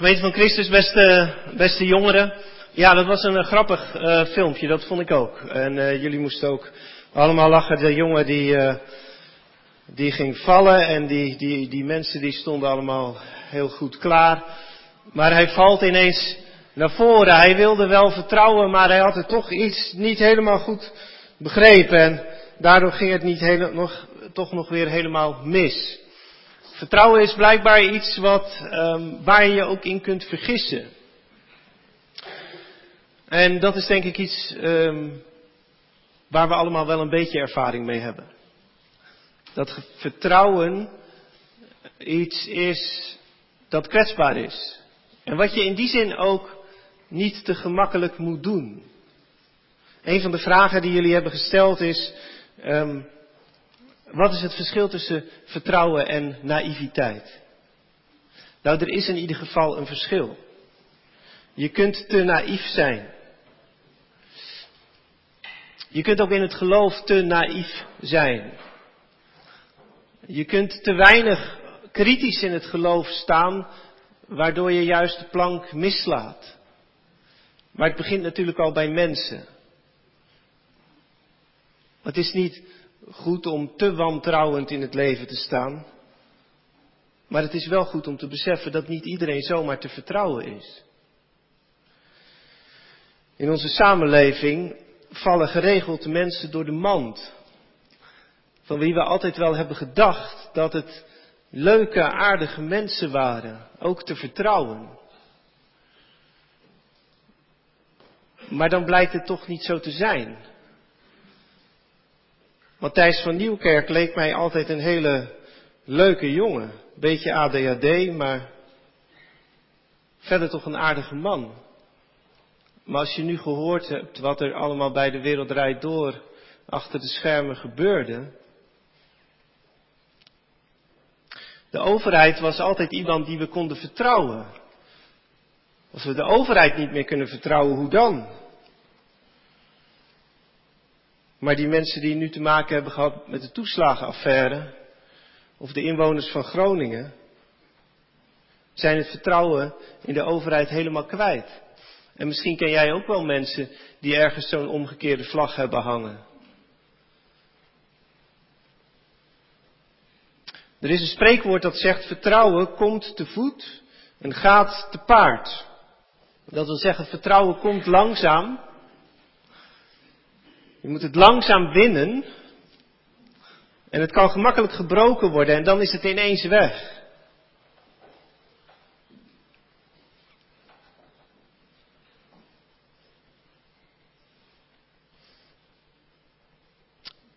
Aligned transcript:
Gemeente 0.00 0.20
van 0.20 0.32
Christus, 0.32 0.68
beste, 0.68 1.34
beste 1.56 1.84
jongeren. 1.84 2.32
Ja, 2.70 2.94
dat 2.94 3.06
was 3.06 3.22
een 3.22 3.36
uh, 3.36 3.44
grappig 3.44 3.94
uh, 3.94 4.24
filmpje, 4.24 4.68
dat 4.68 4.84
vond 4.84 5.00
ik 5.00 5.10
ook. 5.10 5.40
En 5.40 5.76
uh, 5.76 6.02
jullie 6.02 6.18
moesten 6.18 6.48
ook 6.48 6.70
allemaal 7.12 7.48
lachen. 7.48 7.78
De 7.78 7.94
jongen 7.94 8.26
die, 8.26 8.56
die 9.86 10.12
ging 10.12 10.38
vallen 10.38 10.86
en 10.86 11.06
die, 11.06 11.36
die, 11.36 11.68
die 11.68 11.84
mensen 11.84 12.20
die 12.20 12.32
stonden 12.32 12.68
allemaal 12.68 13.16
heel 13.48 13.68
goed 13.68 13.98
klaar. 13.98 14.42
Maar 15.12 15.32
hij 15.32 15.48
valt 15.48 15.82
ineens 15.82 16.36
naar 16.72 16.90
voren. 16.90 17.36
Hij 17.36 17.56
wilde 17.56 17.86
wel 17.86 18.10
vertrouwen, 18.10 18.70
maar 18.70 18.88
hij 18.88 19.00
had 19.00 19.14
het 19.14 19.28
toch 19.28 19.50
iets 19.50 19.92
niet 19.92 20.18
helemaal 20.18 20.58
goed 20.58 20.92
begrepen. 21.38 21.98
En 21.98 22.26
daardoor 22.58 22.92
ging 22.92 23.12
het 23.12 23.22
niet 23.22 23.40
hele, 23.40 23.72
nog, 23.72 24.06
toch 24.32 24.52
nog 24.52 24.68
weer 24.68 24.88
helemaal 24.88 25.40
mis. 25.44 25.98
Vertrouwen 26.80 27.22
is 27.22 27.34
blijkbaar 27.34 27.84
iets 27.84 28.16
wat, 28.16 28.60
um, 28.72 29.24
waar 29.24 29.46
je 29.46 29.54
je 29.54 29.62
ook 29.62 29.84
in 29.84 30.00
kunt 30.00 30.24
vergissen. 30.24 30.88
En 33.28 33.60
dat 33.60 33.76
is 33.76 33.86
denk 33.86 34.04
ik 34.04 34.18
iets 34.18 34.54
um, 34.60 35.22
waar 36.28 36.48
we 36.48 36.54
allemaal 36.54 36.86
wel 36.86 37.00
een 37.00 37.08
beetje 37.10 37.38
ervaring 37.38 37.86
mee 37.86 37.98
hebben. 37.98 38.26
Dat 39.54 39.78
vertrouwen 39.96 40.88
iets 41.98 42.46
is 42.46 43.16
dat 43.68 43.88
kwetsbaar 43.88 44.36
is. 44.36 44.80
En 45.24 45.36
wat 45.36 45.54
je 45.54 45.64
in 45.64 45.74
die 45.74 45.88
zin 45.88 46.16
ook 46.16 46.64
niet 47.08 47.44
te 47.44 47.54
gemakkelijk 47.54 48.18
moet 48.18 48.42
doen. 48.42 48.82
Een 50.02 50.20
van 50.20 50.30
de 50.30 50.38
vragen 50.38 50.82
die 50.82 50.92
jullie 50.92 51.12
hebben 51.12 51.32
gesteld 51.32 51.80
is, 51.80 52.12
um, 52.64 53.06
wat 54.12 54.32
is 54.32 54.40
het 54.40 54.54
verschil 54.54 54.88
tussen 54.88 55.24
vertrouwen 55.44 56.06
en 56.06 56.38
naïviteit? 56.42 57.40
Nou, 58.62 58.78
er 58.78 58.88
is 58.88 59.08
in 59.08 59.16
ieder 59.16 59.36
geval 59.36 59.78
een 59.78 59.86
verschil. 59.86 60.36
Je 61.54 61.68
kunt 61.68 62.08
te 62.08 62.22
naïef 62.22 62.62
zijn. 62.62 63.10
Je 65.88 66.02
kunt 66.02 66.20
ook 66.20 66.30
in 66.30 66.42
het 66.42 66.54
geloof 66.54 67.02
te 67.02 67.22
naïef 67.22 67.84
zijn. 68.00 68.52
Je 70.26 70.44
kunt 70.44 70.82
te 70.82 70.92
weinig 70.92 71.58
kritisch 71.92 72.42
in 72.42 72.52
het 72.52 72.64
geloof 72.64 73.06
staan, 73.06 73.66
waardoor 74.26 74.72
je 74.72 74.84
juist 74.84 75.18
de 75.18 75.26
plank 75.26 75.72
mislaat. 75.72 76.58
Maar 77.70 77.88
het 77.88 77.96
begint 77.96 78.22
natuurlijk 78.22 78.58
al 78.58 78.72
bij 78.72 78.88
mensen. 78.88 79.44
Het 82.02 82.16
is 82.16 82.32
niet 82.32 82.62
goed 83.10 83.46
om 83.46 83.76
te 83.76 83.94
wantrouwend 83.94 84.70
in 84.70 84.80
het 84.80 84.94
leven 84.94 85.26
te 85.26 85.36
staan. 85.36 85.86
Maar 87.28 87.42
het 87.42 87.54
is 87.54 87.66
wel 87.66 87.84
goed 87.84 88.06
om 88.06 88.16
te 88.16 88.26
beseffen 88.26 88.72
dat 88.72 88.88
niet 88.88 89.04
iedereen 89.04 89.42
zomaar 89.42 89.78
te 89.78 89.88
vertrouwen 89.88 90.44
is. 90.44 90.82
In 93.36 93.50
onze 93.50 93.68
samenleving 93.68 94.76
vallen 95.10 95.48
geregeld 95.48 96.06
mensen 96.06 96.50
door 96.50 96.64
de 96.64 96.72
mand. 96.72 97.32
Van 98.62 98.78
wie 98.78 98.94
we 98.94 99.02
altijd 99.02 99.36
wel 99.36 99.56
hebben 99.56 99.76
gedacht 99.76 100.50
dat 100.52 100.72
het 100.72 101.04
leuke, 101.50 102.02
aardige 102.02 102.60
mensen 102.60 103.10
waren. 103.10 103.68
Ook 103.78 104.02
te 104.02 104.16
vertrouwen. 104.16 104.98
Maar 108.48 108.68
dan 108.68 108.84
blijkt 108.84 109.12
het 109.12 109.26
toch 109.26 109.46
niet 109.46 109.62
zo 109.64 109.80
te 109.80 109.90
zijn. 109.90 110.49
Matthijs 112.80 113.22
van 113.22 113.36
Nieuwkerk 113.36 113.88
leek 113.88 114.14
mij 114.14 114.34
altijd 114.34 114.68
een 114.68 114.80
hele 114.80 115.34
leuke 115.84 116.32
jongen. 116.32 116.72
Beetje 116.94 117.34
ADHD, 117.34 118.12
maar 118.12 118.50
verder 120.18 120.48
toch 120.50 120.64
een 120.64 120.76
aardige 120.76 121.14
man. 121.14 121.54
Maar 122.84 123.00
als 123.00 123.14
je 123.14 123.22
nu 123.22 123.38
gehoord 123.38 123.88
hebt 123.88 124.18
wat 124.18 124.40
er 124.40 124.54
allemaal 124.54 124.92
bij 124.92 125.10
de 125.10 125.20
wereld 125.20 125.50
rijdt 125.50 125.82
door 125.82 126.22
achter 126.66 127.00
de 127.00 127.06
schermen 127.06 127.56
gebeurde. 127.56 128.32
De 131.70 131.78
overheid 131.78 132.40
was 132.40 132.58
altijd 132.58 132.92
iemand 132.92 133.26
die 133.26 133.38
we 133.38 133.46
konden 133.46 133.76
vertrouwen. 133.76 134.46
Als 135.92 136.04
we 136.04 136.14
de 136.14 136.24
overheid 136.24 136.76
niet 136.76 136.90
meer 136.90 137.04
kunnen 137.04 137.28
vertrouwen, 137.28 137.76
hoe 137.76 137.90
dan? 137.90 138.39
Maar 141.40 141.56
die 141.56 141.68
mensen 141.68 142.00
die 142.00 142.14
nu 142.14 142.30
te 142.30 142.40
maken 142.40 142.74
hebben 142.74 142.92
gehad 142.92 143.28
met 143.28 143.40
de 143.40 143.50
toeslagenaffaire, 143.50 144.74
of 145.56 145.72
de 145.72 145.82
inwoners 145.82 146.30
van 146.30 146.44
Groningen, 146.44 147.12
zijn 148.74 148.96
het 148.96 149.08
vertrouwen 149.10 149.74
in 150.04 150.14
de 150.14 150.22
overheid 150.22 150.68
helemaal 150.68 151.04
kwijt. 151.04 151.62
En 152.16 152.26
misschien 152.26 152.56
ken 152.56 152.70
jij 152.70 152.92
ook 152.92 153.06
wel 153.06 153.24
mensen 153.24 153.68
die 154.00 154.16
ergens 154.16 154.48
zo'n 154.48 154.68
omgekeerde 154.68 155.24
vlag 155.24 155.56
hebben 155.56 155.80
hangen. 155.82 156.28
Er 160.80 160.90
is 160.90 161.00
een 161.00 161.06
spreekwoord 161.06 161.62
dat 161.62 161.76
zegt 161.76 162.06
vertrouwen 162.06 162.74
komt 162.74 163.16
te 163.16 163.26
voet 163.26 163.82
en 164.18 164.34
gaat 164.34 164.88
te 164.90 164.98
paard. 164.98 165.66
Dat 166.44 166.66
wil 166.66 166.76
zeggen 166.76 167.06
vertrouwen 167.06 167.58
komt 167.58 167.86
langzaam 167.86 168.60
je 170.80 170.88
moet 170.88 171.02
het 171.02 171.14
langzaam 171.14 171.72
winnen. 171.72 172.24
En 173.90 174.00
het 174.00 174.12
kan 174.12 174.30
gemakkelijk 174.30 174.72
gebroken 174.72 175.30
worden 175.30 175.56
en 175.56 175.64
dan 175.64 175.80
is 175.80 175.92
het 175.92 176.04
ineens 176.04 176.44
weg. 176.46 176.98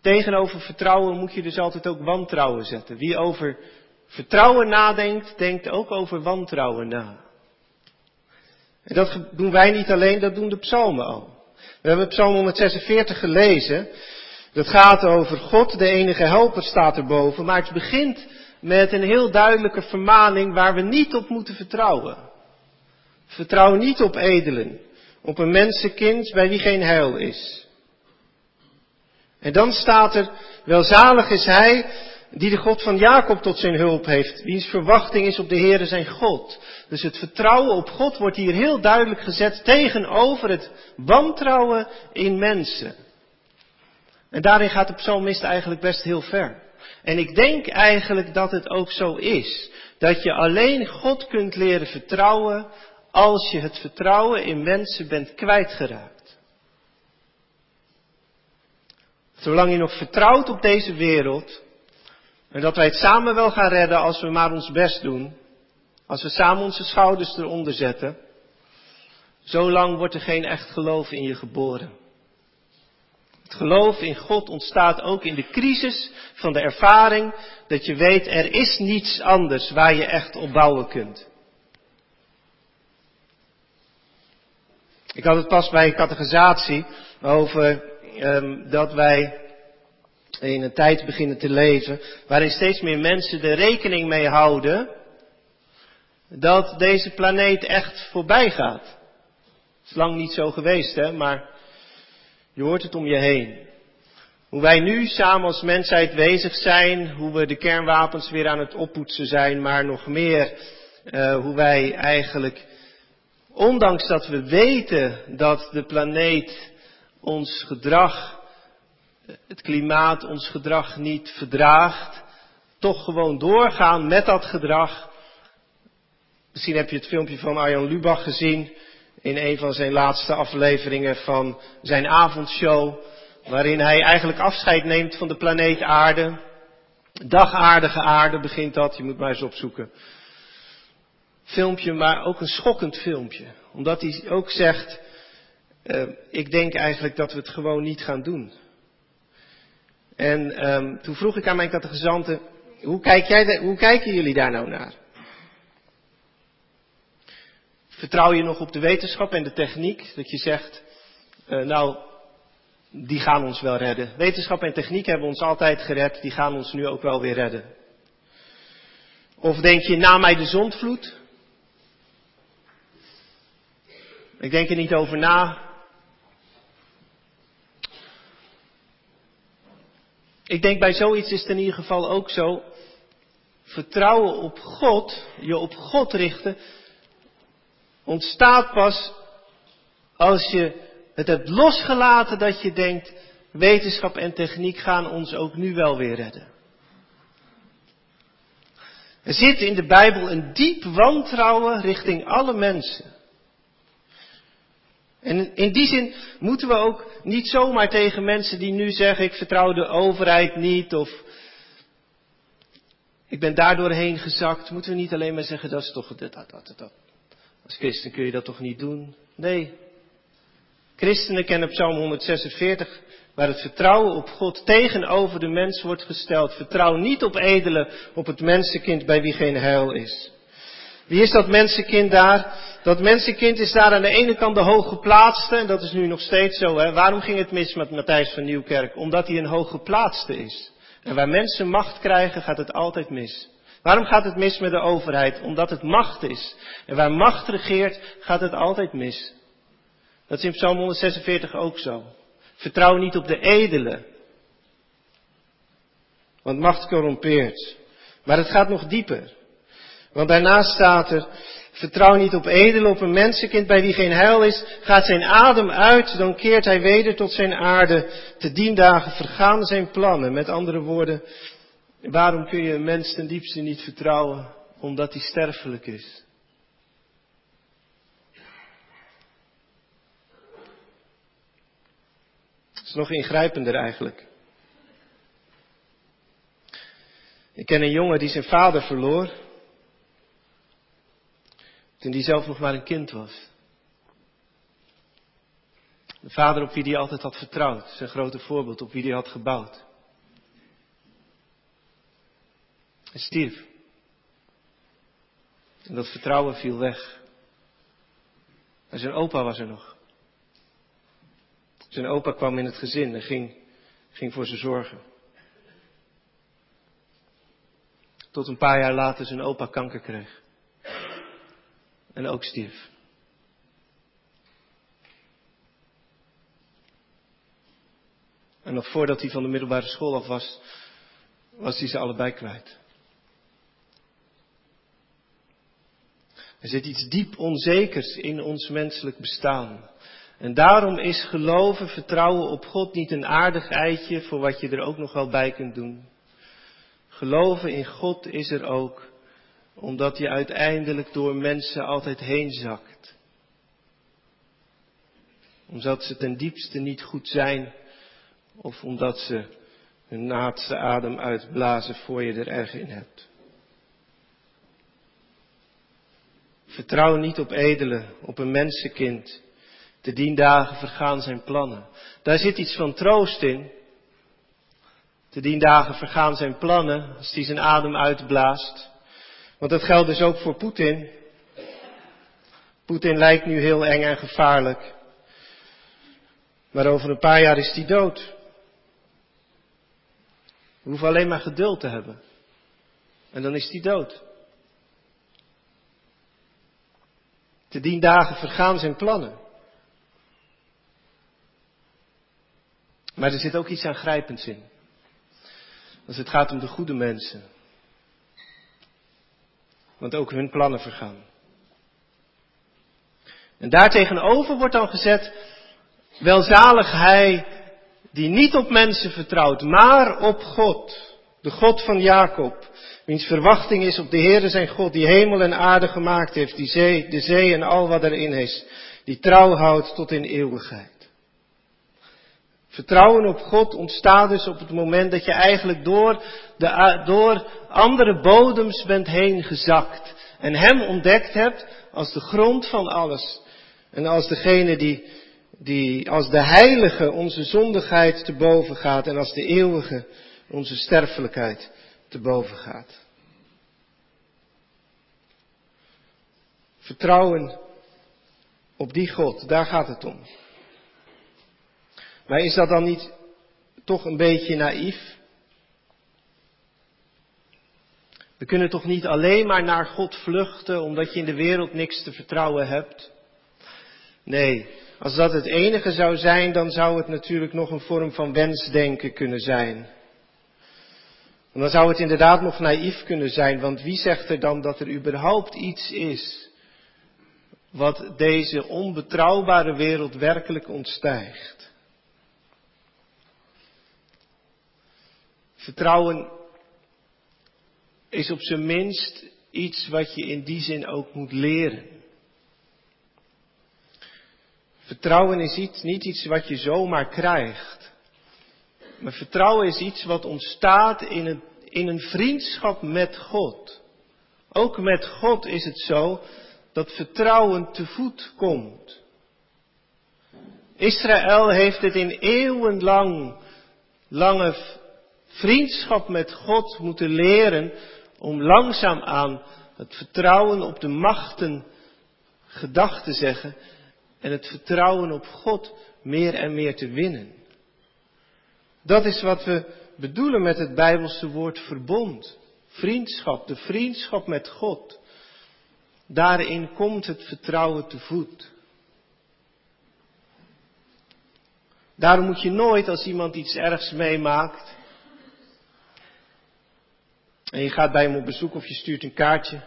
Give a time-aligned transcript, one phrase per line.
[0.00, 2.96] Tegenover vertrouwen moet je dus altijd ook wantrouwen zetten.
[2.96, 3.58] Wie over
[4.06, 7.16] vertrouwen nadenkt, denkt ook over wantrouwen na.
[8.82, 11.33] En dat doen wij niet alleen, dat doen de psalmen al.
[11.84, 13.88] We hebben Psalm 146 gelezen.
[14.52, 17.44] Dat gaat over God, de enige helper staat erboven.
[17.44, 18.26] Maar het begint
[18.60, 22.16] met een heel duidelijke vermaning waar we niet op moeten vertrouwen.
[23.26, 24.80] Vertrouw niet op edelen,
[25.22, 27.66] op een mensenkind bij wie geen heil is.
[29.40, 30.30] En dan staat er,
[30.64, 31.86] welzalig is hij
[32.36, 35.86] die de God van Jacob tot zijn hulp heeft, wiens verwachting is op de Heere
[35.86, 36.60] zijn God.
[36.88, 42.94] Dus het vertrouwen op God wordt hier heel duidelijk gezet tegenover het wantrouwen in mensen.
[44.30, 46.62] En daarin gaat de psalmist eigenlijk best heel ver.
[47.02, 49.70] En ik denk eigenlijk dat het ook zo is.
[49.98, 52.66] Dat je alleen God kunt leren vertrouwen
[53.10, 56.38] als je het vertrouwen in mensen bent kwijtgeraakt.
[59.36, 61.62] Zolang je nog vertrouwt op deze wereld,
[62.54, 65.36] en dat wij het samen wel gaan redden als we maar ons best doen.
[66.06, 68.16] Als we samen onze schouders eronder zetten.
[69.44, 71.90] Zolang wordt er geen echt geloof in je geboren.
[73.42, 77.34] Het geloof in God ontstaat ook in de crisis van de ervaring
[77.68, 81.28] dat je weet er is niets anders waar je echt op bouwen kunt.
[85.14, 86.84] Ik had het pas bij een categorisatie
[87.22, 87.82] over
[88.18, 89.43] um, dat wij
[90.40, 94.88] in een tijd beginnen te leven waarin steeds meer mensen er rekening mee houden
[96.28, 98.82] dat deze planeet echt voorbij gaat.
[99.80, 101.48] Het is lang niet zo geweest, hè, maar
[102.52, 103.58] je hoort het om je heen.
[104.48, 108.74] Hoe wij nu samen als mensheid bezig zijn, hoe we de kernwapens weer aan het
[108.74, 110.52] oppoetsen zijn, maar nog meer
[111.04, 112.66] uh, hoe wij eigenlijk,
[113.52, 116.72] ondanks dat we weten dat de planeet
[117.20, 118.40] ons gedrag,
[119.48, 122.22] het klimaat ons gedrag niet verdraagt,
[122.78, 125.10] toch gewoon doorgaan met dat gedrag.
[126.52, 128.72] Misschien heb je het filmpje van Arjan Lubach gezien
[129.20, 132.94] in een van zijn laatste afleveringen van zijn avondshow,
[133.48, 136.38] waarin hij eigenlijk afscheid neemt van de planeet Aarde.
[137.12, 139.90] Dagaardige aarde begint dat, je moet maar eens opzoeken.
[141.44, 143.46] Filmpje, maar ook een schokkend filmpje.
[143.72, 145.00] Omdat hij ook zegt,
[145.84, 148.52] uh, ik denk eigenlijk dat we het gewoon niet gaan doen.
[150.16, 152.40] En um, toen vroeg ik aan mijn catechizanten,
[152.82, 154.92] hoe, kijk hoe kijken jullie daar nou naar?
[157.88, 160.12] Vertrouw je nog op de wetenschap en de techniek?
[160.14, 160.82] Dat je zegt,
[161.48, 161.96] uh, nou,
[162.90, 164.12] die gaan ons wel redden.
[164.16, 167.64] Wetenschap en techniek hebben ons altijd gered, die gaan ons nu ook wel weer redden.
[169.38, 171.14] Of denk je, na mij de zondvloed?
[174.38, 175.58] Ik denk er niet over na.
[180.54, 182.62] Ik denk bij zoiets is het in ieder geval ook zo.
[183.62, 186.56] Vertrouwen op God, je op God richten,
[188.04, 189.12] ontstaat pas
[190.16, 190.72] als je
[191.14, 193.12] het hebt losgelaten dat je denkt,
[193.50, 196.48] wetenschap en techniek gaan ons ook nu wel weer redden.
[199.22, 203.13] Er zit in de Bijbel een diep wantrouwen richting alle mensen.
[205.24, 209.32] En in die zin moeten we ook niet zomaar tegen mensen die nu zeggen, ik
[209.32, 211.22] vertrouw de overheid niet of
[213.28, 216.32] ik ben daardoor heen gezakt, moeten we niet alleen maar zeggen, dat is toch, dat,
[216.32, 216.92] dat, dat, dat.
[217.64, 219.14] Als christen kun je dat toch niet doen?
[219.34, 219.72] Nee.
[220.96, 223.00] Christenen kennen Psalm 146,
[223.34, 226.54] waar het vertrouwen op God tegenover de mens wordt gesteld.
[226.54, 230.32] Vertrouw niet op edelen, op het mensenkind bij wie geen heil is.
[231.06, 232.54] Wie is dat mensenkind daar?
[232.82, 236.20] Dat mensenkind is daar aan de ene kant de hooggeplaatste, en dat is nu nog
[236.20, 236.78] steeds zo.
[236.78, 236.92] Hè?
[236.92, 238.96] Waarom ging het mis met Matthijs van Nieuwkerk?
[238.96, 240.72] Omdat hij een hooggeplaatste is.
[241.02, 243.48] En waar mensen macht krijgen, gaat het altijd mis.
[243.82, 245.40] Waarom gaat het mis met de overheid?
[245.40, 246.56] Omdat het macht is.
[246.86, 249.32] En waar macht regeert, gaat het altijd mis.
[250.26, 252.02] Dat is in Psalm 146 ook zo.
[252.54, 254.04] Vertrouw niet op de edelen.
[256.42, 257.76] Want macht corrompeert.
[258.24, 259.32] Maar het gaat nog dieper.
[260.14, 261.26] Want daarnaast staat er,
[261.72, 264.64] vertrouw niet op edelen, op een mensenkind bij wie geen heil is.
[264.80, 268.10] Gaat zijn adem uit, dan keert hij weder tot zijn aarde.
[268.38, 270.32] Te dien dagen vergaan zijn plannen.
[270.32, 271.22] Met andere woorden,
[272.02, 274.54] waarom kun je een mens ten diepste niet vertrouwen?
[274.80, 276.24] Omdat hij sterfelijk is.
[282.74, 284.26] Het is nog ingrijpender eigenlijk.
[287.54, 289.30] Ik ken een jongen die zijn vader verloor.
[292.04, 293.48] Toen die zelf nog maar een kind was.
[296.20, 297.88] De vader op wie hij altijd had vertrouwd.
[297.90, 299.84] Zijn grote voorbeeld op wie hij had gebouwd.
[303.10, 303.64] Hij stierf.
[305.82, 307.20] En dat vertrouwen viel weg.
[308.90, 309.96] Maar zijn opa was er nog.
[311.88, 313.56] Zijn opa kwam in het gezin en ging,
[314.10, 314.98] ging voor ze zorgen.
[318.30, 320.42] Tot een paar jaar later zijn opa kanker kreeg.
[322.14, 322.90] En ook stierf.
[328.62, 330.60] En nog voordat hij van de middelbare school af was,
[331.50, 332.78] was hij ze allebei kwijt.
[336.60, 339.90] Er zit iets diep onzekers in ons menselijk bestaan.
[340.38, 344.80] En daarom is geloven, vertrouwen op God niet een aardig eitje voor wat je er
[344.80, 346.08] ook nog wel bij kunt doen.
[347.08, 349.12] Geloven in God is er ook
[349.74, 353.14] omdat je uiteindelijk door mensen altijd heen zakt.
[355.66, 357.72] Omdat ze ten diepste niet goed zijn
[358.56, 359.44] of omdat ze
[360.08, 363.28] hun laatste adem uitblazen voor je er erg in hebt.
[366.66, 369.42] Vertrouw niet op edelen, op een mensenkind
[370.00, 371.86] te dien dagen vergaan zijn plannen.
[372.22, 373.70] Daar zit iets van troost in.
[375.28, 378.90] Te dien dagen vergaan zijn plannen als hij zijn adem uitblaast.
[379.64, 381.10] Want dat geldt dus ook voor Poetin.
[382.84, 384.94] Poetin lijkt nu heel eng en gevaarlijk.
[386.70, 388.34] Maar over een paar jaar is hij dood.
[390.82, 392.22] We hoeven alleen maar geduld te hebben.
[393.30, 394.22] En dan is hij dood.
[397.68, 399.38] Te dien dagen vergaan zijn plannen.
[403.14, 404.62] Maar er zit ook iets aangrijpends in.
[406.06, 407.53] Als het gaat om de goede mensen.
[410.04, 411.16] Want ook hun plannen vergaan.
[413.58, 415.32] En daartegenover wordt dan gezet,
[416.18, 417.46] welzalig hij
[418.12, 422.68] die niet op mensen vertrouwt, maar op God, de God van Jacob,
[423.04, 426.68] wiens verwachting is op de Heere zijn God, die hemel en aarde gemaakt heeft, die
[426.68, 428.64] zee, de zee en al wat erin is,
[429.04, 430.93] die trouw houdt tot in eeuwigheid.
[432.74, 436.22] Vertrouwen op God ontstaat dus op het moment dat je eigenlijk door,
[436.56, 442.86] de, door andere bodems bent heen gezakt en Hem ontdekt hebt als de grond van
[442.86, 443.40] alles.
[443.90, 445.04] En als degene die,
[445.58, 450.06] die als de heilige onze zondigheid te boven gaat en als de eeuwige
[450.50, 451.70] onze sterfelijkheid
[452.08, 453.00] te boven gaat.
[456.78, 457.58] Vertrouwen
[458.76, 460.18] op die God, daar gaat het om.
[462.26, 463.12] Maar is dat dan niet
[463.84, 465.16] toch een beetje naïef?
[468.38, 472.02] We kunnen toch niet alleen maar naar God vluchten omdat je in de wereld niks
[472.02, 473.12] te vertrouwen hebt?
[474.24, 474.66] Nee,
[474.98, 479.12] als dat het enige zou zijn, dan zou het natuurlijk nog een vorm van wensdenken
[479.12, 479.76] kunnen zijn.
[481.52, 484.80] En dan zou het inderdaad nog naïef kunnen zijn, want wie zegt er dan dat
[484.80, 486.50] er überhaupt iets is
[487.70, 491.63] wat deze onbetrouwbare wereld werkelijk ontstijgt?
[495.64, 496.28] Vertrouwen
[498.08, 501.84] is op zijn minst iets wat je in die zin ook moet leren.
[504.78, 507.92] Vertrouwen is iets, niet iets wat je zomaar krijgt.
[508.98, 513.80] Maar vertrouwen is iets wat ontstaat in een, in een vriendschap met God.
[514.52, 516.20] Ook met God is het zo
[516.72, 519.00] dat vertrouwen te voet komt.
[520.76, 523.36] Israël heeft het in eeuwenlang
[524.08, 524.82] lange
[525.34, 527.72] vriendschap met God moeten leren
[528.18, 529.42] om langzaam aan
[529.76, 531.64] het vertrouwen op de machten
[532.46, 533.56] gedag te zeggen
[534.20, 537.32] en het vertrouwen op God meer en meer te winnen.
[538.82, 539.64] Dat is wat we
[539.96, 542.38] bedoelen met het Bijbelse woord verbond.
[542.66, 545.00] Vriendschap, de vriendschap met God.
[546.06, 548.52] Daarin komt het vertrouwen te voet.
[551.94, 554.74] Daarom moet je nooit als iemand iets ergs meemaakt
[557.54, 559.60] en je gaat bij hem op bezoek of je stuurt een kaartje,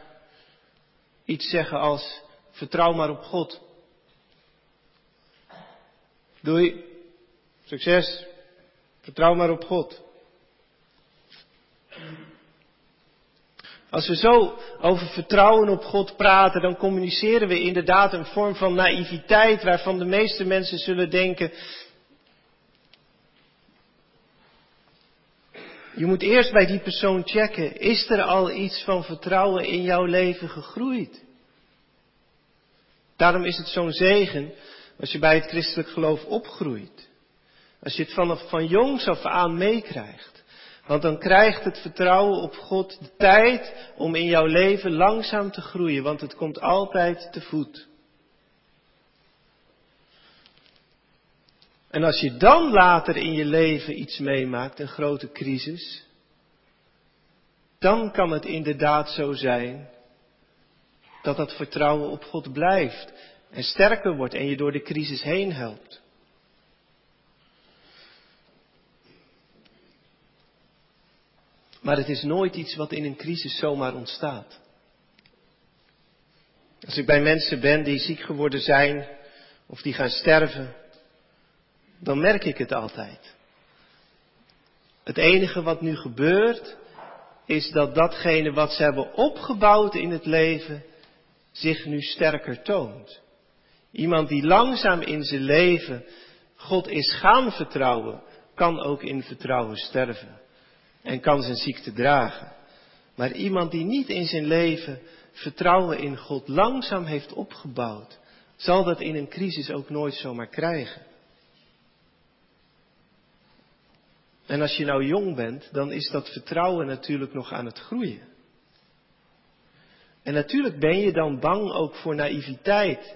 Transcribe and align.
iets 1.25 1.49
zeggen 1.49 1.79
als 1.79 2.21
vertrouw 2.51 2.93
maar 2.93 3.09
op 3.09 3.23
God. 3.23 3.61
Doei. 6.41 6.83
Succes. 7.65 8.25
Vertrouw 9.01 9.33
maar 9.33 9.49
op 9.49 9.63
God. 9.63 10.01
Als 13.89 14.07
we 14.07 14.15
zo 14.15 14.57
over 14.81 15.07
vertrouwen 15.07 15.69
op 15.69 15.83
God 15.83 16.17
praten, 16.17 16.61
dan 16.61 16.77
communiceren 16.77 17.47
we 17.47 17.59
inderdaad 17.59 18.13
een 18.13 18.25
vorm 18.25 18.55
van 18.55 18.73
naïviteit 18.73 19.63
waarvan 19.63 19.99
de 19.99 20.05
meeste 20.05 20.43
mensen 20.43 20.77
zullen 20.77 21.09
denken, 21.09 21.51
je 25.97 26.05
moet 26.05 26.21
eerst 26.21 26.51
bij 26.51 26.65
die 26.65 26.79
persoon 26.79 27.27
checken, 27.27 27.79
is 27.79 28.09
er 28.09 28.21
al 28.21 28.51
iets 28.51 28.83
van 28.83 29.03
vertrouwen 29.03 29.65
in 29.65 29.81
jouw 29.81 30.05
leven 30.05 30.49
gegroeid? 30.49 31.23
Daarom 33.15 33.43
is 33.43 33.57
het 33.57 33.67
zo'n 33.67 33.91
zegen 33.91 34.53
als 34.99 35.11
je 35.11 35.19
bij 35.19 35.35
het 35.35 35.47
christelijk 35.47 35.89
geloof 35.89 36.25
opgroeit. 36.25 37.09
Als 37.83 37.95
je 37.95 38.03
het 38.03 38.13
vanaf 38.13 38.49
van 38.49 38.65
jongs 38.65 39.07
af 39.07 39.25
aan 39.25 39.57
meekrijgt. 39.57 40.43
Want 40.85 41.01
dan 41.01 41.19
krijgt 41.19 41.63
het 41.63 41.77
vertrouwen 41.77 42.41
op 42.41 42.55
God 42.55 42.97
de 42.99 43.09
tijd 43.17 43.73
om 43.95 44.15
in 44.15 44.25
jouw 44.25 44.45
leven 44.45 44.93
langzaam 44.93 45.51
te 45.51 45.61
groeien, 45.61 46.03
want 46.03 46.21
het 46.21 46.35
komt 46.35 46.61
altijd 46.61 47.29
te 47.31 47.41
voet. 47.41 47.87
En 51.97 52.03
als 52.03 52.19
je 52.19 52.37
dan 52.37 52.71
later 52.71 53.15
in 53.15 53.33
je 53.33 53.45
leven 53.45 53.99
iets 53.99 54.17
meemaakt, 54.17 54.79
een 54.79 54.87
grote 54.87 55.31
crisis, 55.31 56.03
dan 57.79 58.11
kan 58.11 58.31
het 58.31 58.45
inderdaad 58.45 59.09
zo 59.09 59.33
zijn 59.33 59.89
dat 61.21 61.37
dat 61.37 61.55
vertrouwen 61.55 62.09
op 62.09 62.23
God 62.23 62.53
blijft 62.53 63.13
en 63.51 63.63
sterker 63.63 64.15
wordt 64.15 64.33
en 64.33 64.45
je 64.45 64.57
door 64.57 64.71
de 64.71 64.81
crisis 64.81 65.21
heen 65.21 65.53
helpt. 65.53 66.01
Maar 71.81 71.97
het 71.97 72.09
is 72.09 72.23
nooit 72.23 72.55
iets 72.55 72.75
wat 72.75 72.91
in 72.91 73.03
een 73.03 73.15
crisis 73.17 73.57
zomaar 73.57 73.95
ontstaat. 73.95 74.59
Als 76.85 76.97
ik 76.97 77.05
bij 77.05 77.21
mensen 77.21 77.59
ben 77.59 77.83
die 77.83 77.99
ziek 77.99 78.19
geworden 78.19 78.61
zijn 78.61 79.07
of 79.65 79.81
die 79.81 79.93
gaan 79.93 80.09
sterven, 80.09 80.75
dan 81.99 82.19
merk 82.19 82.43
ik 82.43 82.57
het 82.57 82.73
altijd. 82.73 83.35
Het 85.03 85.17
enige 85.17 85.61
wat 85.61 85.81
nu 85.81 85.95
gebeurt, 85.95 86.77
is 87.45 87.71
dat 87.71 87.95
datgene 87.95 88.51
wat 88.51 88.71
ze 88.71 88.83
hebben 88.83 89.13
opgebouwd 89.13 89.95
in 89.95 90.11
het 90.11 90.25
leven, 90.25 90.83
zich 91.51 91.85
nu 91.85 92.01
sterker 92.01 92.61
toont. 92.61 93.21
Iemand 93.91 94.29
die 94.29 94.45
langzaam 94.45 95.01
in 95.01 95.23
zijn 95.23 95.41
leven 95.41 96.05
God 96.55 96.87
is 96.87 97.13
gaan 97.13 97.51
vertrouwen, 97.51 98.21
kan 98.55 98.79
ook 98.79 99.03
in 99.03 99.23
vertrouwen 99.23 99.77
sterven 99.77 100.39
en 101.01 101.19
kan 101.19 101.41
zijn 101.41 101.55
ziekte 101.55 101.93
dragen. 101.93 102.51
Maar 103.15 103.31
iemand 103.31 103.71
die 103.71 103.85
niet 103.85 104.09
in 104.09 104.25
zijn 104.25 104.45
leven 104.45 104.99
vertrouwen 105.31 105.99
in 105.99 106.17
God 106.17 106.47
langzaam 106.47 107.05
heeft 107.05 107.33
opgebouwd, 107.33 108.19
zal 108.55 108.83
dat 108.83 109.01
in 109.01 109.15
een 109.15 109.27
crisis 109.27 109.71
ook 109.71 109.89
nooit 109.89 110.13
zomaar 110.13 110.47
krijgen. 110.47 111.01
En 114.47 114.61
als 114.61 114.77
je 114.77 114.85
nou 114.85 115.05
jong 115.05 115.35
bent, 115.35 115.69
dan 115.71 115.91
is 115.91 116.09
dat 116.09 116.29
vertrouwen 116.29 116.87
natuurlijk 116.87 117.33
nog 117.33 117.53
aan 117.53 117.65
het 117.65 117.79
groeien. 117.79 118.21
En 120.23 120.33
natuurlijk 120.33 120.79
ben 120.79 120.99
je 120.99 121.11
dan 121.11 121.39
bang 121.39 121.71
ook 121.71 121.95
voor 121.95 122.15
naïviteit. 122.15 123.15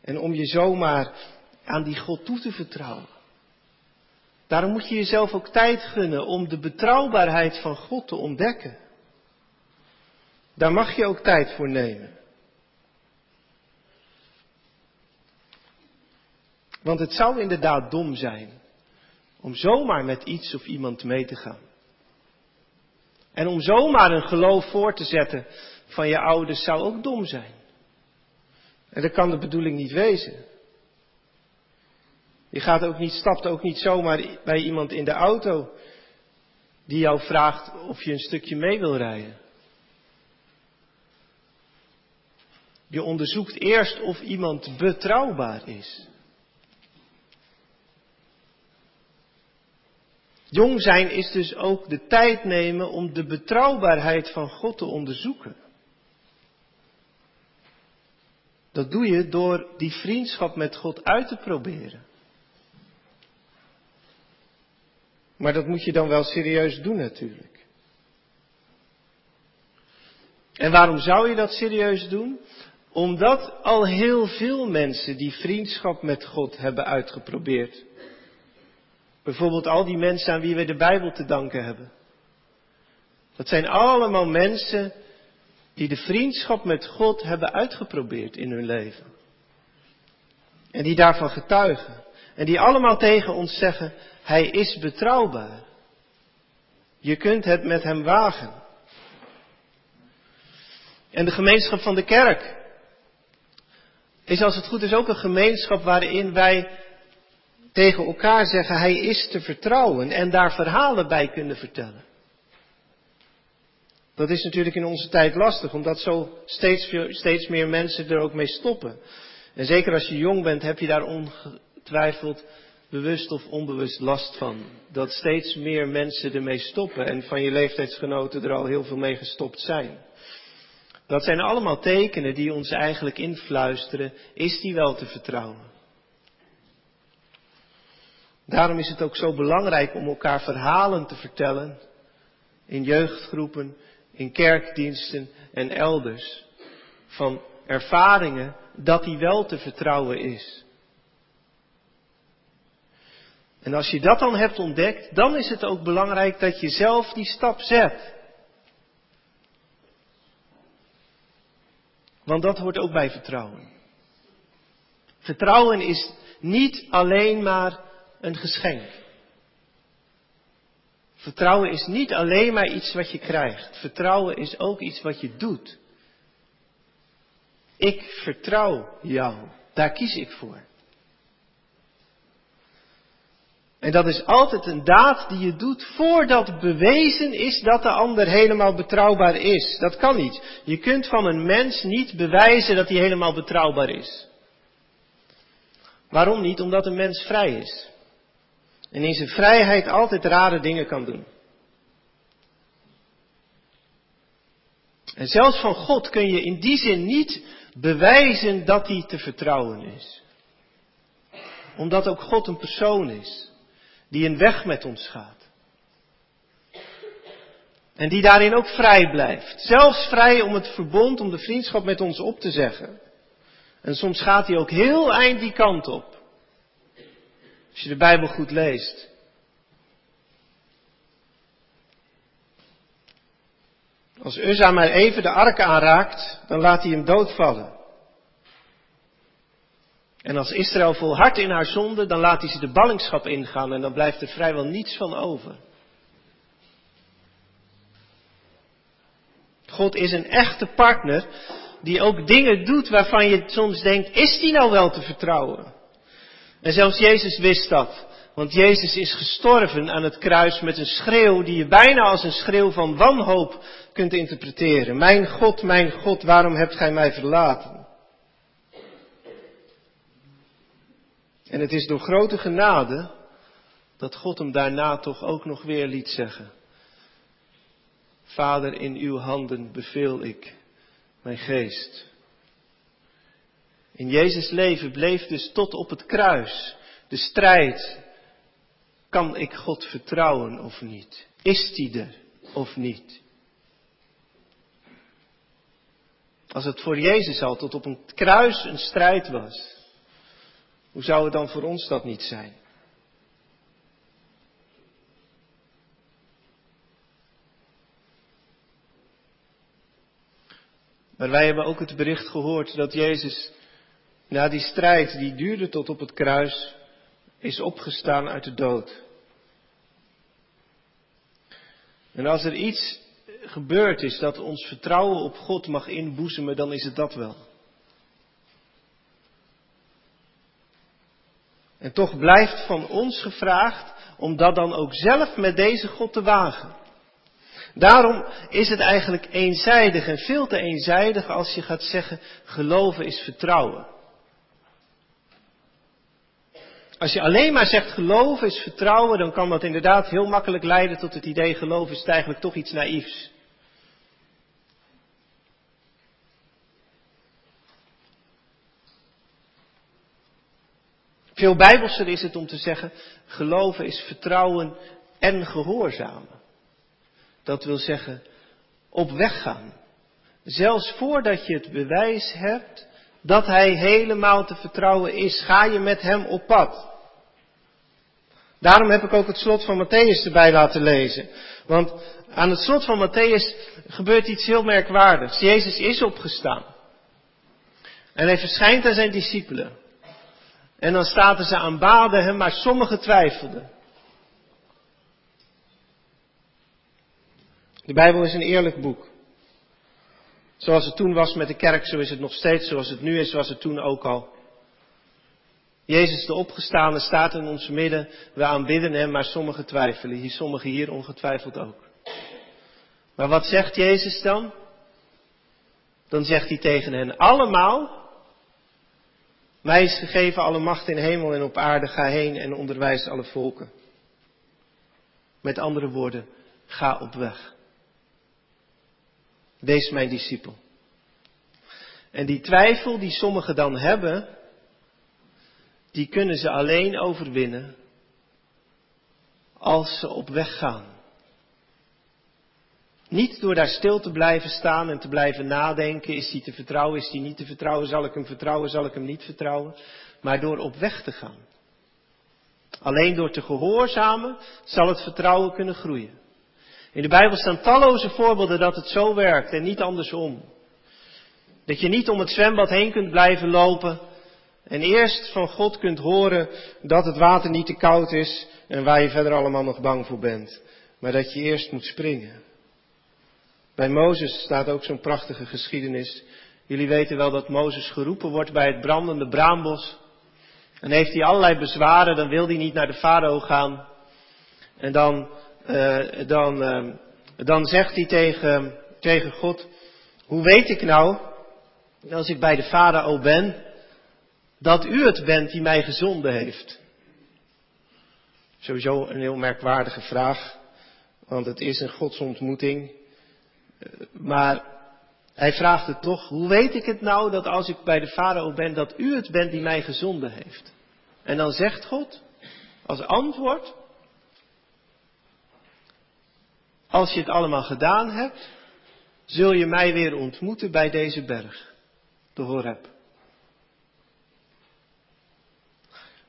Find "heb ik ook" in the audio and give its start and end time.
378.90-379.26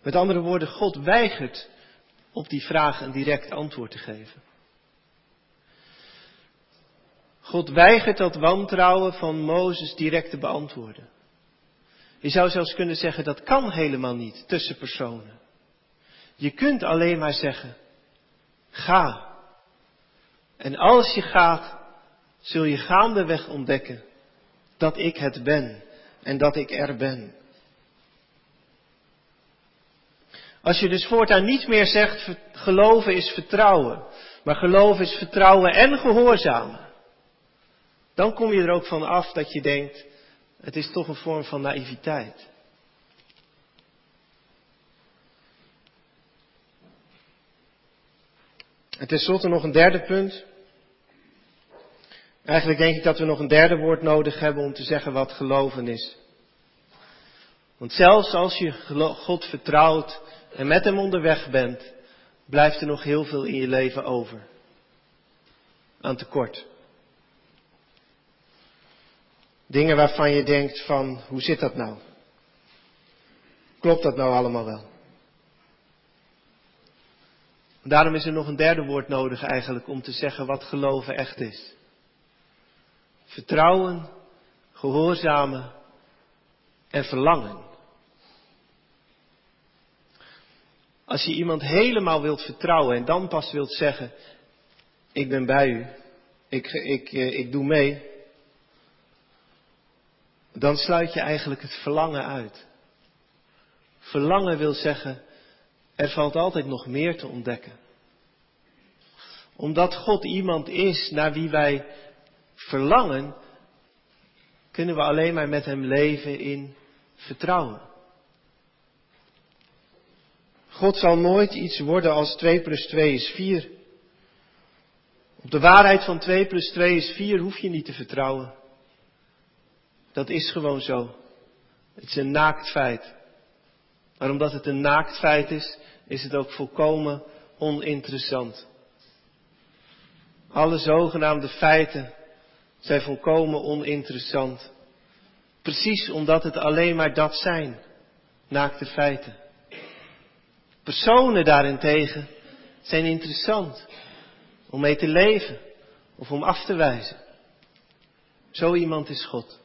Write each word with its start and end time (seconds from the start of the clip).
Met 0.01 0.15
andere 0.15 0.39
woorden, 0.39 0.67
God 0.67 0.95
weigert 0.95 1.69
op 2.31 2.49
die 2.49 2.61
vraag 2.61 3.01
een 3.01 3.11
direct 3.11 3.51
antwoord 3.51 3.91
te 3.91 3.97
geven. 3.97 4.41
God 7.39 7.69
weigert 7.69 8.17
dat 8.17 8.35
wantrouwen 8.35 9.13
van 9.13 9.41
Mozes 9.41 9.95
direct 9.95 10.29
te 10.29 10.37
beantwoorden. 10.37 11.09
Je 12.19 12.29
zou 12.29 12.49
zelfs 12.49 12.73
kunnen 12.73 12.95
zeggen 12.95 13.23
dat 13.23 13.43
kan 13.43 13.71
helemaal 13.71 14.15
niet 14.15 14.47
tussen 14.47 14.77
personen. 14.77 15.39
Je 16.35 16.51
kunt 16.51 16.83
alleen 16.83 17.19
maar 17.19 17.33
zeggen, 17.33 17.75
ga. 18.69 19.29
En 20.57 20.75
als 20.75 21.13
je 21.13 21.21
gaat, 21.21 21.77
zul 22.39 22.63
je 22.63 22.77
gaandeweg 22.77 23.47
ontdekken 23.47 24.03
dat 24.77 24.97
ik 24.97 25.17
het 25.17 25.43
ben 25.43 25.83
en 26.23 26.37
dat 26.37 26.55
ik 26.55 26.71
er 26.71 26.95
ben. 26.95 27.35
Als 30.62 30.80
je 30.80 30.89
dus 30.89 31.06
voortaan 31.06 31.45
niet 31.45 31.67
meer 31.67 31.86
zegt, 31.86 32.30
geloven 32.52 33.15
is 33.15 33.30
vertrouwen, 33.30 34.04
maar 34.43 34.56
geloven 34.56 35.06
is 35.06 35.13
vertrouwen 35.13 35.71
en 35.71 35.97
gehoorzamen. 35.97 36.89
Dan 38.15 38.34
kom 38.34 38.54
je 38.54 38.62
er 38.62 38.71
ook 38.71 38.86
van 38.86 39.04
af 39.04 39.32
dat 39.32 39.52
je 39.52 39.62
denkt, 39.62 40.06
het 40.62 40.76
is 40.76 40.91
toch 40.91 41.08
een 41.08 41.15
vorm 41.15 41.43
van 41.43 41.62
naïviteit. 41.62 42.50
En 48.97 49.08
tenslotte 49.08 49.47
nog 49.47 49.63
een 49.63 49.71
derde 49.71 50.02
punt. 50.02 50.43
Eigenlijk 52.45 52.80
denk 52.80 52.95
ik 52.95 53.04
dat 53.04 53.19
we 53.19 53.26
nog 53.26 53.39
een 53.39 53.47
derde 53.47 53.78
woord 53.78 54.02
nodig 54.02 54.39
hebben 54.39 54.63
om 54.63 54.74
te 54.74 54.84
zeggen 54.84 55.13
wat 55.13 55.32
geloven 55.32 55.88
is. 55.88 56.17
Want 57.78 57.93
zelfs 57.93 58.34
als 58.34 58.58
je 58.58 58.71
God 59.15 59.45
vertrouwt 59.45 60.21
en 60.55 60.67
met 60.67 60.83
Hem 60.83 60.99
onderweg 60.99 61.49
bent, 61.49 61.93
blijft 62.45 62.81
er 62.81 62.87
nog 62.87 63.03
heel 63.03 63.23
veel 63.23 63.43
in 63.43 63.55
je 63.55 63.67
leven 63.67 64.03
over. 64.03 64.47
Aan 66.01 66.15
tekort. 66.15 66.65
Dingen 69.67 69.95
waarvan 69.95 70.31
je 70.31 70.43
denkt 70.43 70.85
van, 70.85 71.21
hoe 71.27 71.41
zit 71.41 71.59
dat 71.59 71.75
nou? 71.75 71.97
Klopt 73.79 74.03
dat 74.03 74.15
nou 74.15 74.33
allemaal 74.33 74.65
wel? 74.65 74.89
Daarom 77.83 78.15
is 78.15 78.25
er 78.25 78.33
nog 78.33 78.47
een 78.47 78.55
derde 78.55 78.85
woord 78.85 79.07
nodig 79.07 79.43
eigenlijk 79.43 79.87
om 79.87 80.01
te 80.01 80.11
zeggen 80.11 80.45
wat 80.45 80.63
geloven 80.63 81.15
echt 81.15 81.39
is. 81.39 81.73
Vertrouwen, 83.25 84.09
gehoorzamen 84.73 85.71
en 86.89 87.03
verlangen. 87.03 87.70
Als 91.12 91.24
je 91.24 91.34
iemand 91.34 91.62
helemaal 91.62 92.21
wilt 92.21 92.41
vertrouwen 92.41 92.95
en 92.95 93.06
dan 93.06 93.28
pas 93.28 93.52
wilt 93.52 93.74
zeggen, 93.74 94.12
ik 95.12 95.30
ben 95.30 95.45
bij 95.45 95.67
u, 95.67 95.86
ik, 96.50 96.67
ik, 96.67 97.12
eh, 97.12 97.39
ik 97.39 97.52
doe 97.52 97.63
mee, 97.63 98.02
dan 100.54 100.76
sluit 100.76 101.13
je 101.13 101.19
eigenlijk 101.19 101.62
het 101.62 101.74
verlangen 101.74 102.26
uit. 102.26 102.67
Verlangen 104.00 104.58
wil 104.58 104.74
zeggen, 104.74 105.21
er 105.95 106.10
valt 106.10 106.36
altijd 106.36 106.65
nog 106.65 106.86
meer 106.86 107.17
te 107.17 107.28
ontdekken. 107.28 107.80
Omdat 109.56 109.95
God 109.95 110.26
iemand 110.26 110.69
is 110.69 111.10
naar 111.10 111.34
wie 111.34 111.50
wij 111.50 111.86
verlangen, 112.56 113.36
kunnen 114.71 114.95
we 114.95 115.02
alleen 115.02 115.34
maar 115.34 115.50
met 115.50 115.65
Hem 115.65 115.86
leven 115.86 116.39
in 116.39 116.76
vertrouwen. 117.15 117.90
God 120.81 120.97
zal 120.97 121.17
nooit 121.17 121.53
iets 121.53 121.79
worden 121.79 122.11
als 122.11 122.35
2 122.35 122.61
plus 122.61 122.85
2 122.87 123.13
is 123.13 123.29
4. 123.29 123.69
Op 125.43 125.51
de 125.51 125.59
waarheid 125.59 126.03
van 126.03 126.19
2 126.19 126.45
plus 126.45 126.69
2 126.69 126.95
is 126.95 127.09
4 127.09 127.39
hoef 127.39 127.57
je 127.57 127.69
niet 127.69 127.85
te 127.85 127.93
vertrouwen. 127.93 128.53
Dat 130.11 130.29
is 130.29 130.51
gewoon 130.51 130.81
zo. 130.81 131.15
Het 131.95 132.03
is 132.03 132.15
een 132.15 132.31
naakt 132.31 132.69
feit. 132.69 133.13
Maar 134.17 134.29
omdat 134.29 134.51
het 134.51 134.65
een 134.65 134.81
naakt 134.81 135.19
feit 135.19 135.51
is, 135.51 135.77
is 136.07 136.23
het 136.23 136.35
ook 136.35 136.51
volkomen 136.51 137.23
oninteressant. 137.57 138.67
Alle 140.51 140.77
zogenaamde 140.77 141.47
feiten 141.47 142.13
zijn 142.79 143.01
volkomen 143.01 143.63
oninteressant. 143.63 144.71
Precies 145.61 146.09
omdat 146.09 146.43
het 146.43 146.57
alleen 146.57 146.95
maar 146.95 147.13
dat 147.13 147.35
zijn, 147.35 147.79
naakte 148.47 148.85
feiten. 148.85 149.40
Personen 150.83 151.45
daarentegen 151.45 152.27
zijn 152.81 153.05
interessant 153.05 153.87
om 154.69 154.81
mee 154.81 154.95
te 154.95 155.07
leven 155.07 155.59
of 156.15 156.31
om 156.31 156.43
af 156.43 156.65
te 156.65 156.73
wijzen. 156.73 157.17
Zo 158.51 158.75
iemand 158.75 159.09
is 159.09 159.25
God. 159.25 159.59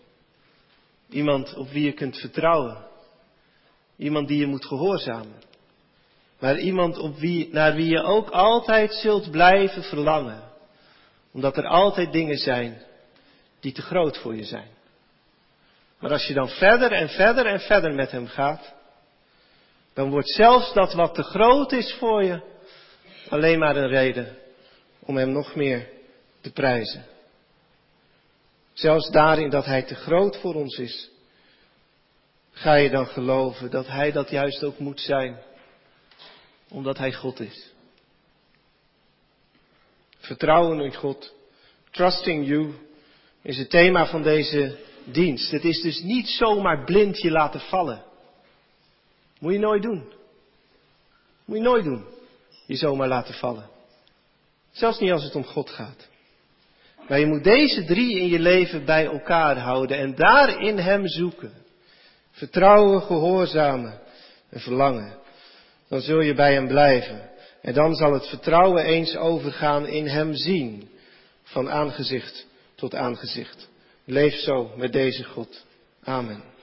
Iemand 1.09 1.55
op 1.55 1.71
wie 1.71 1.85
je 1.85 1.93
kunt 1.93 2.17
vertrouwen. 2.17 2.85
Iemand 3.97 4.29
die 4.29 4.39
je 4.39 4.47
moet 4.47 4.67
gehoorzamen. 4.67 5.43
Maar 6.39 6.59
iemand 6.59 6.99
op 6.99 7.19
wie, 7.19 7.49
naar 7.53 7.75
wie 7.75 7.89
je 7.89 8.03
ook 8.03 8.31
altijd 8.31 8.95
zult 8.95 9.31
blijven 9.31 9.83
verlangen. 9.83 10.43
Omdat 11.33 11.57
er 11.57 11.67
altijd 11.67 12.13
dingen 12.13 12.39
zijn 12.39 12.83
die 13.61 13.73
te 13.73 13.83
groot 13.83 14.19
voor 14.19 14.35
je 14.35 14.45
zijn. 14.45 14.69
Maar 15.99 16.13
als 16.13 16.27
je 16.27 16.35
dan 16.35 16.49
verder 16.49 16.93
en 16.93 17.09
verder 17.09 17.47
en 17.47 17.61
verder 17.61 17.95
met 17.95 18.11
hem 18.11 18.27
gaat, 18.27 18.75
dan 19.97 20.11
wordt 20.11 20.31
zelfs 20.31 20.73
dat 20.73 20.93
wat 20.93 21.15
te 21.15 21.23
groot 21.23 21.73
is 21.73 21.95
voor 21.99 22.25
je 22.25 22.41
alleen 23.29 23.59
maar 23.59 23.77
een 23.77 23.89
reden 23.89 24.37
om 25.01 25.17
hem 25.17 25.33
nog 25.33 25.55
meer 25.55 25.89
te 26.41 26.53
prijzen. 26.53 27.05
Zelfs 28.73 29.11
daarin 29.11 29.51
dat 29.51 29.65
hij 29.65 29.83
te 29.83 29.95
groot 29.95 30.37
voor 30.37 30.55
ons 30.55 30.79
is, 30.79 31.11
ga 32.51 32.75
je 32.75 32.91
dan 32.91 33.07
geloven 33.07 33.71
dat 33.71 33.87
hij 33.87 34.13
dat 34.13 34.31
juist 34.31 34.65
ook 34.65 34.79
moet 34.79 35.01
zijn, 35.01 35.43
omdat 36.69 36.99
hij 36.99 37.13
God 37.13 37.41
is. 37.41 37.73
Vertrouwen 40.19 40.81
in 40.81 40.95
God, 40.95 41.35
trusting 41.91 42.47
you, 42.47 42.75
is 43.43 43.59
het 43.59 43.71
thema 43.71 44.07
van 44.07 44.23
deze 44.23 44.79
dienst. 45.05 45.51
Het 45.51 45.65
is 45.65 45.83
dus 45.83 46.01
niet 46.01 46.29
zomaar 46.29 46.85
blind 46.85 47.21
je 47.21 47.31
laten 47.31 47.61
vallen. 47.61 48.06
Moet 49.39 49.53
je 49.53 49.59
nooit 49.59 49.83
doen. 49.83 50.13
Moet 51.45 51.57
je 51.57 51.63
nooit 51.63 51.85
doen. 51.85 52.05
Je 52.67 52.77
zomaar 52.77 53.09
laten 53.09 53.35
vallen. 53.35 53.69
Zelfs 54.71 54.99
niet 54.99 55.11
als 55.11 55.25
het 55.25 55.35
om 55.35 55.45
God 55.45 55.71
gaat. 55.71 56.09
Maar 57.09 57.19
je 57.19 57.27
moet 57.27 57.45
deze 57.45 57.85
drie 57.85 58.19
in 58.19 58.29
je 58.29 58.39
leven 58.39 58.85
bij 58.85 59.05
elkaar 59.05 59.59
houden 59.59 59.99
en 59.99 60.15
daarin 60.15 60.79
Hem 60.79 61.09
zoeken. 61.09 61.53
Vertrouwen, 62.31 63.03
gehoorzamen 63.03 64.01
en 64.49 64.61
verlangen. 64.61 65.19
Dan 65.89 66.01
zul 66.01 66.21
je 66.21 66.35
bij 66.35 66.53
Hem 66.53 66.67
blijven. 66.67 67.31
En 67.63 67.75
dan 67.75 67.95
zal 67.95 68.13
het 68.13 68.27
vertrouwen 68.27 68.85
eens 68.85 69.17
overgaan 69.17 69.87
in 69.87 70.07
Hem 70.07 70.35
zien. 70.35 70.89
Van 71.43 71.71
aangezicht 71.71 72.47
tot 72.75 72.95
aangezicht. 72.95 73.69
Leef 74.05 74.35
zo 74.35 74.71
met 74.77 74.93
deze 74.93 75.25
God. 75.25 75.65
Amen. 76.05 76.56